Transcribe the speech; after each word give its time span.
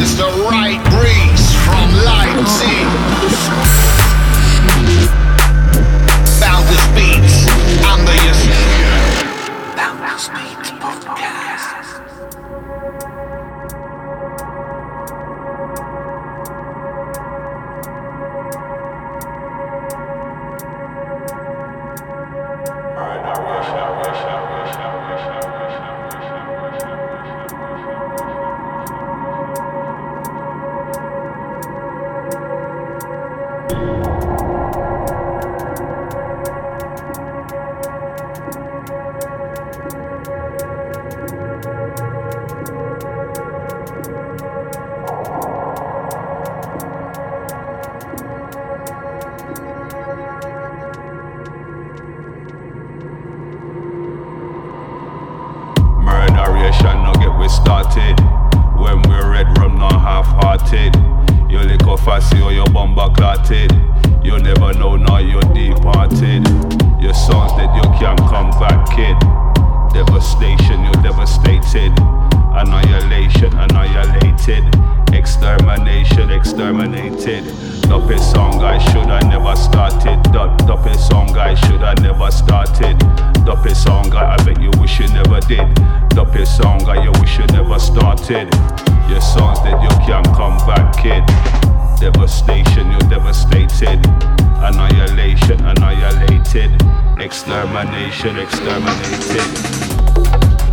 is 0.00 0.16
the 0.16 0.30
right 0.48 0.80
breeze 0.94 1.54
from 1.64 1.90
Leipzig. 2.04 2.86
Boundless 6.40 6.86
Beats, 6.94 7.46
I'm 7.82 8.04
the 8.04 8.16
Boundless 9.76 10.28
Beats. 10.28 10.67
Your 88.28 89.22
songs 89.22 89.62
that 89.62 89.80
you 89.82 89.88
can't 90.04 90.26
come 90.36 90.58
back, 90.68 90.92
kid. 91.00 91.24
Devastation, 91.98 92.90
you're 92.90 93.00
devastated. 93.08 94.04
Annihilation, 94.60 95.64
annihilated. 95.64 96.70
Extermination, 97.18 98.38
exterminated. 98.38 100.67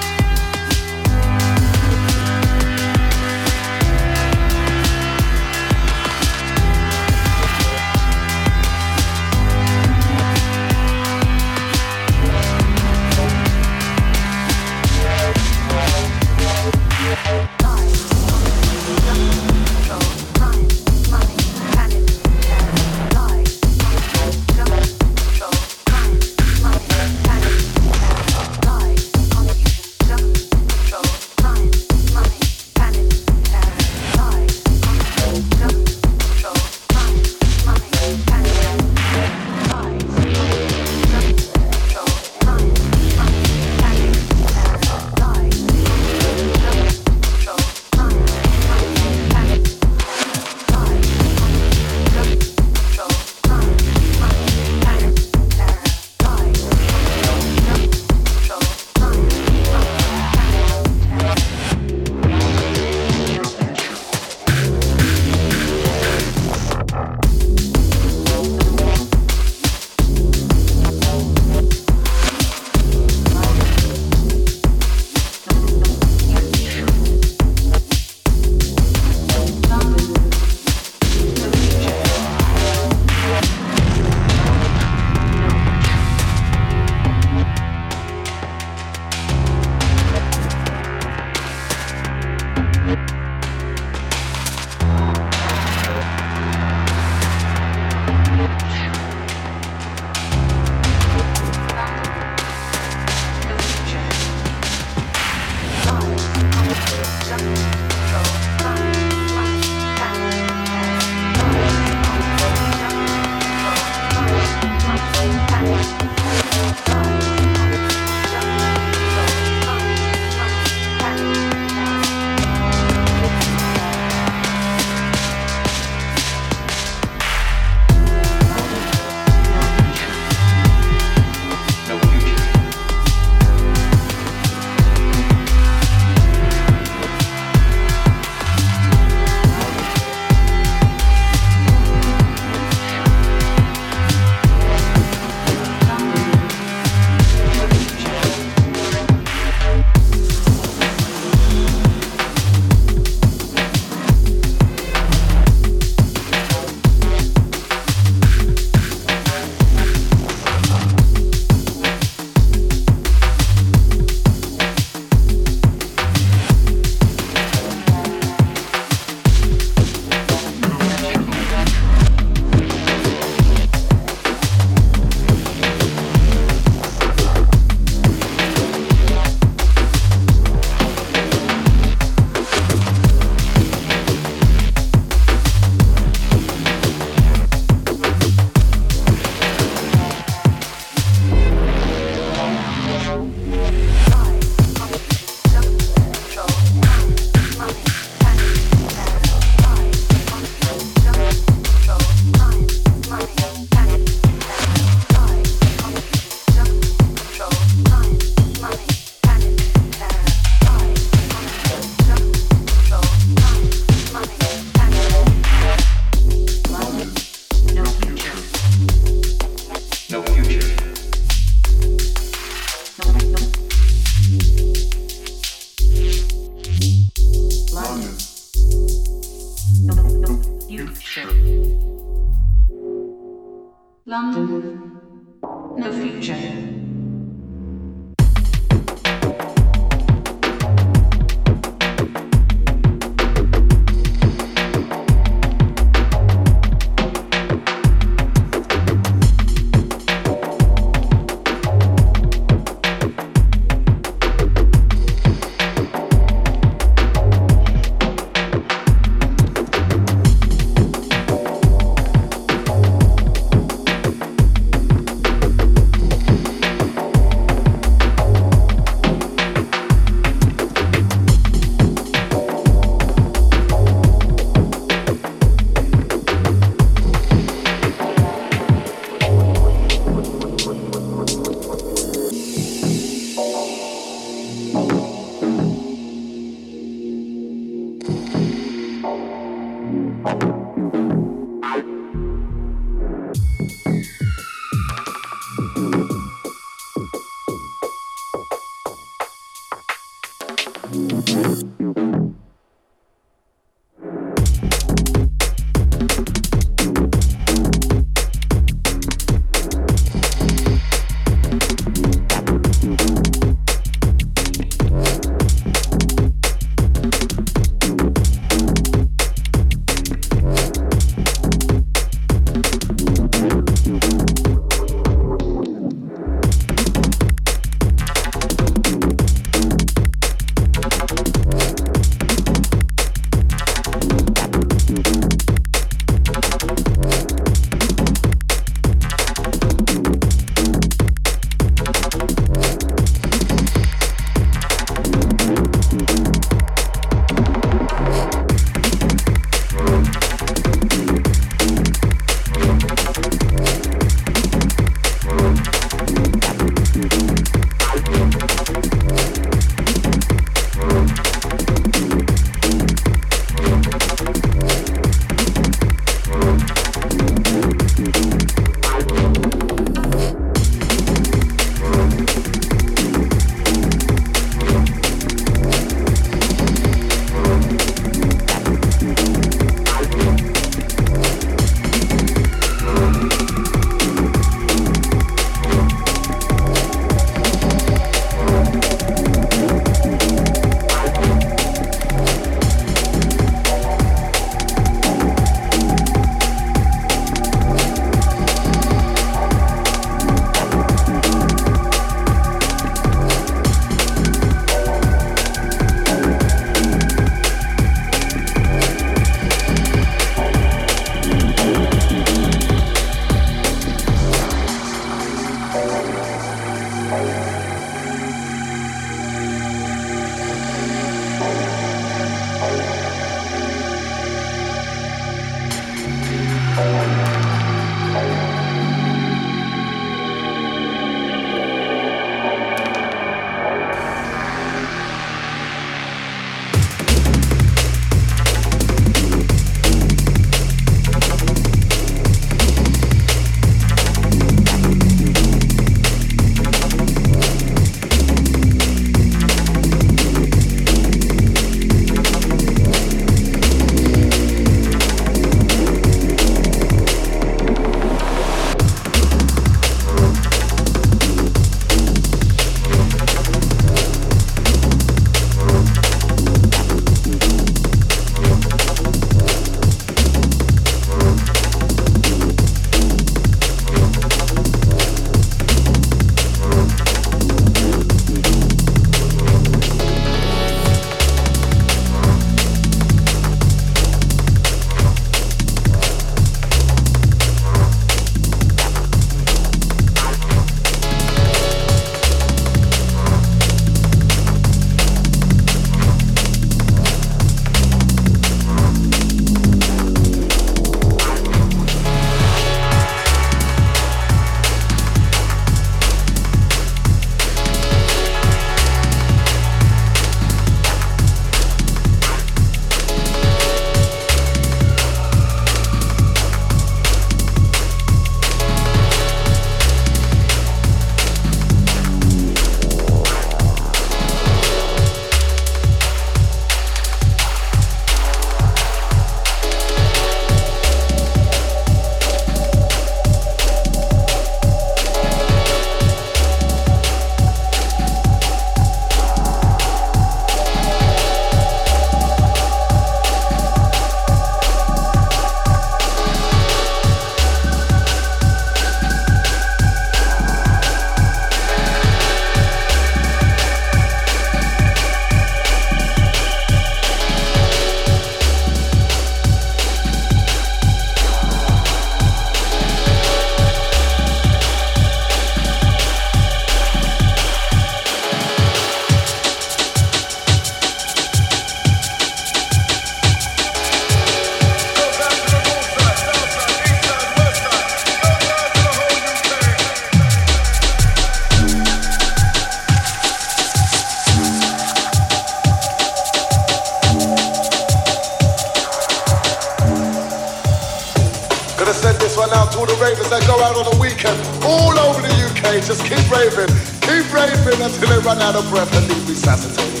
Out 592.54 592.72
to 592.72 592.78
all 592.78 592.86
the 592.86 592.96
ravers 593.02 593.28
that 593.30 593.42
go 593.46 593.58
out 593.60 593.76
on 593.76 593.84
the 593.90 593.98
weekend. 593.98 594.38
All 594.62 594.96
over 594.96 595.20
the 595.20 595.34
UK, 595.50 595.82
just 595.82 596.02
keep 596.06 596.22
raving. 596.30 596.70
Keep 597.02 597.26
raving 597.34 597.82
until 597.82 598.08
they 598.08 598.20
run 598.22 598.40
out 598.40 598.54
of 598.54 598.64
breath 598.70 598.94
and 598.94 599.06
leave 599.08 599.28
resuscitated. 599.28 600.00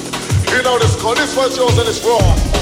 You 0.50 0.62
know 0.62 0.78
this 0.78 0.94
call. 1.00 1.14
This 1.14 1.36
one's 1.36 1.56
yours 1.56 1.76
and 1.78 1.88
it's 1.88 2.04
raw. 2.04 2.53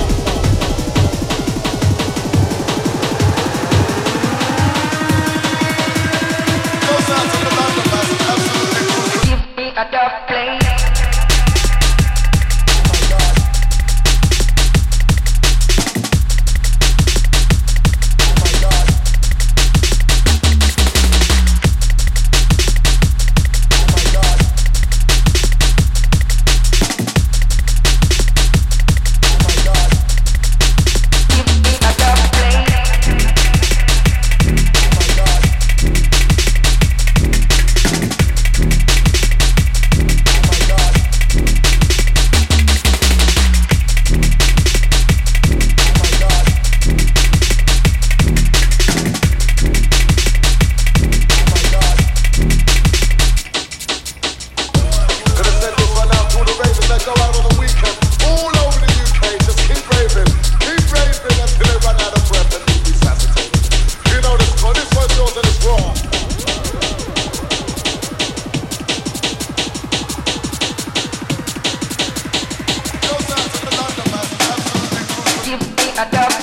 adopt 75.99 76.41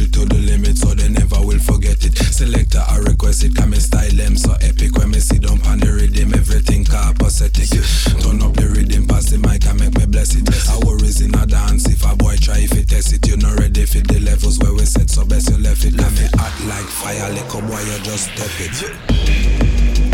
it 0.00 0.12
to 0.12 0.24
the 0.24 0.38
limit 0.38 0.78
so 0.78 0.94
they 0.94 1.08
never 1.08 1.40
will 1.44 1.58
forget 1.58 2.04
it. 2.04 2.16
Selector, 2.16 2.82
I 2.88 2.98
request 2.98 3.44
it, 3.44 3.54
can 3.54 3.70
me 3.70 3.78
style 3.78 4.10
them 4.10 4.36
so 4.36 4.52
epic 4.60 4.96
when 4.96 5.10
me 5.10 5.20
see 5.20 5.38
them 5.38 5.60
on 5.66 5.80
the 5.80 5.92
rhythm, 5.92 6.34
everything 6.34 6.84
car 6.84 7.12
pathetic. 7.14 7.68
Turn 8.20 8.42
up 8.42 8.54
the 8.56 8.66
rhythm, 8.72 9.06
pass 9.06 9.30
the 9.30 9.38
mic 9.38 9.64
and 9.66 9.80
make 9.80 9.96
me 9.96 10.06
bless 10.06 10.34
it. 10.34 10.48
I 10.48 10.78
worries 10.86 11.20
in 11.20 11.34
a 11.34 11.46
dance 11.46 11.86
if 11.88 12.04
a 12.04 12.16
boy 12.16 12.36
try 12.40 12.58
if 12.58 12.72
he 12.72 12.84
test 12.84 13.12
it. 13.12 13.26
You're 13.26 13.38
not 13.38 13.58
ready 13.60 13.84
for 13.84 14.00
the 14.00 14.20
levels 14.20 14.58
where 14.58 14.72
we 14.72 14.84
set, 14.84 15.10
so 15.10 15.24
best 15.24 15.50
you 15.50 15.58
left 15.58 15.84
it. 15.84 15.94
Let 15.94 16.12
me 16.12 16.24
act 16.38 16.60
like 16.64 16.88
fire, 16.88 17.30
little 17.32 17.60
boy, 17.62 17.80
you 17.80 17.98
just 18.00 18.32
step 18.32 18.52
it. 18.58 20.09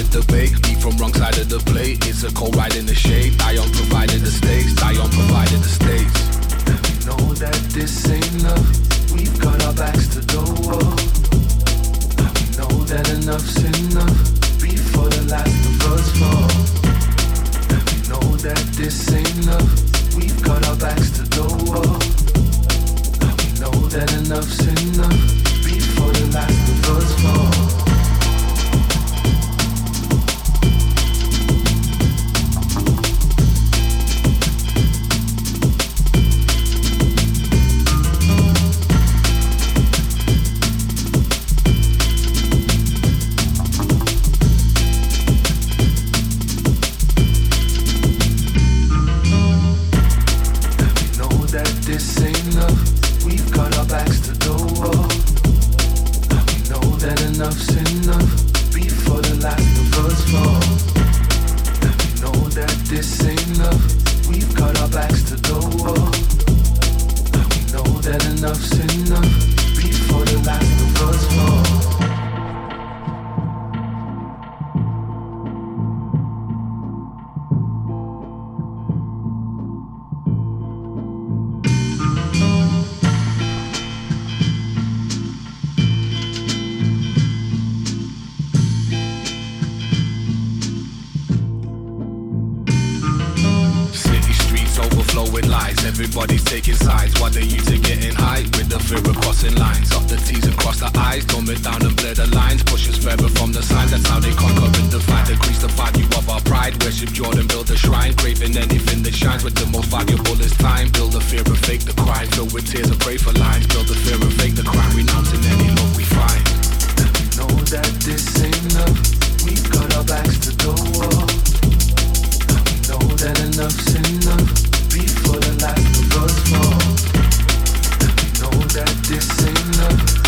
One-sided 0.00 0.26
debate. 0.26 0.70
Eat 0.70 0.80
from 0.80 0.96
wrong 0.96 1.12
side 1.12 1.36
of 1.36 1.50
the 1.50 1.58
plate. 1.58 2.06
It's 2.06 2.22
a 2.24 2.32
cold 2.32 2.56
ride 2.56 2.74
in 2.74 2.86
the 2.86 2.94
shade. 2.94 3.36
I 3.42 3.58
on 3.58 3.68
provided 3.70 4.22
the 4.22 4.30
stakes. 4.30 4.72
I 4.82 4.96
on 4.96 5.10
provided 5.10 5.60
the 5.60 5.68
stakes. 5.68 6.16
We 6.88 7.04
know 7.04 7.34
that 7.34 7.60
this 7.68 8.08
ain't 8.08 8.42
love. 8.42 8.64
We've 9.12 9.38
got 9.38 9.62
our 9.64 9.74
backs 9.74 10.08
to 10.14 10.20
the 10.20 10.40
wall. 10.64 10.96
And 12.16 12.32
we 12.32 12.48
know 12.56 12.72
that 12.88 13.12
enough's 13.12 13.60
enough 13.60 14.16
before 14.56 15.08
the 15.10 15.24
last 15.28 15.60
of 15.68 15.92
us 15.92 16.08
fall. 16.16 16.48
And 17.76 17.84
we 17.92 18.00
know 18.08 18.24
that 18.40 18.64
this 18.80 18.96
ain't 19.12 19.44
love. 19.44 19.68
We've 20.16 20.40
got 20.42 20.66
our 20.68 20.76
backs 20.76 21.10
to 21.18 21.28
the 21.28 21.44
wall. 21.68 22.00
And 23.20 23.36
we 23.36 23.48
know 23.60 23.76
that 23.92 24.08
enough's 24.16 24.64
enough 24.64 25.20
before 25.60 26.12
the 26.16 26.26
last 26.32 26.64
of 26.72 26.96
us 26.96 27.12
fall. 27.20 27.49
With 95.16 95.46
lies. 95.46 95.76
Everybody's 95.84 96.44
taking 96.44 96.74
sides. 96.74 97.18
What 97.20 97.32
they 97.32 97.42
you 97.42 97.58
to 97.58 97.78
getting 97.78 98.14
high 98.14 98.42
with 98.54 98.68
the 98.68 98.78
fear 98.78 98.98
of 98.98 99.16
crossing 99.20 99.54
lines. 99.56 99.90
Up 99.92 100.06
the 100.06 100.16
T's 100.16 100.46
and 100.46 100.56
cross 100.56 100.80
the 100.80 100.90
I's. 100.94 101.24
Dumb 101.24 101.48
it 101.50 101.62
down 101.62 101.82
and 101.82 101.94
blur 101.96 102.14
the 102.14 102.26
lines. 102.30 102.62
Push 102.62 102.88
us 102.88 102.96
further 102.96 103.28
from 103.28 103.52
the 103.52 103.62
sign. 103.62 103.88
That's 103.88 104.06
how 104.06 104.20
they 104.20 104.32
conquer 104.32 104.70
and 104.70 104.90
divide. 104.90 105.26
Decrease 105.26 105.62
the 105.62 105.68
value 105.74 106.06
of 106.14 106.28
our 106.30 106.40
pride. 106.42 106.78
Worship 106.84 107.10
Jordan, 107.10 107.46
build 107.46 107.70
a 107.70 107.76
shrine. 107.76 108.14
Craving 108.14 108.56
anything 108.56 109.02
that 109.02 109.14
shines. 109.14 109.42
But 109.42 109.54
the 109.56 109.66
most 109.66 109.90
valuable 109.90 110.38
is 110.40 110.54
time. 110.56 110.90
Build 110.92 111.12
the 111.12 111.20
fear 111.20 111.42
and 111.42 111.58
fake 111.58 111.84
the 111.84 111.96
crime. 111.98 112.28
Filled 112.30 112.52
with 112.54 112.70
tears 112.70 112.90
and 112.90 113.00
pray 113.00 113.16
for 113.16 113.32
lines. 113.34 113.66
Build 113.66 113.88
the 113.88 113.98
fear 113.98 114.18
and 114.20 114.34
fake 114.38 114.54
the 114.54 114.62
crime. 114.62 114.94
Renouncing 114.94 115.42
any 115.50 115.68
love 115.74 115.92
we 115.96 116.04
find. 116.06 116.44
Know 117.34 117.50
that 117.74 117.90
this 118.06 118.24
ain't 118.38 118.62
love. 118.78 118.96
We've 119.42 119.66
got 119.74 119.90
our 119.96 120.04
backs 120.04 120.38
to 120.46 120.50
the 120.54 120.72
wall. 120.94 121.26
Know 122.86 123.02
that 123.18 123.36
enough's 123.42 123.94
enough 123.96 124.69
before 125.00 125.40
the 125.40 125.52
last 125.62 126.00
of 126.00 126.16
us 126.22 126.36
fall. 126.50 126.80
And 128.02 128.12
we 128.20 128.28
know 128.40 128.56
that 128.74 128.92
this 129.08 129.46
ain't 129.46 129.78
love. 129.78 130.19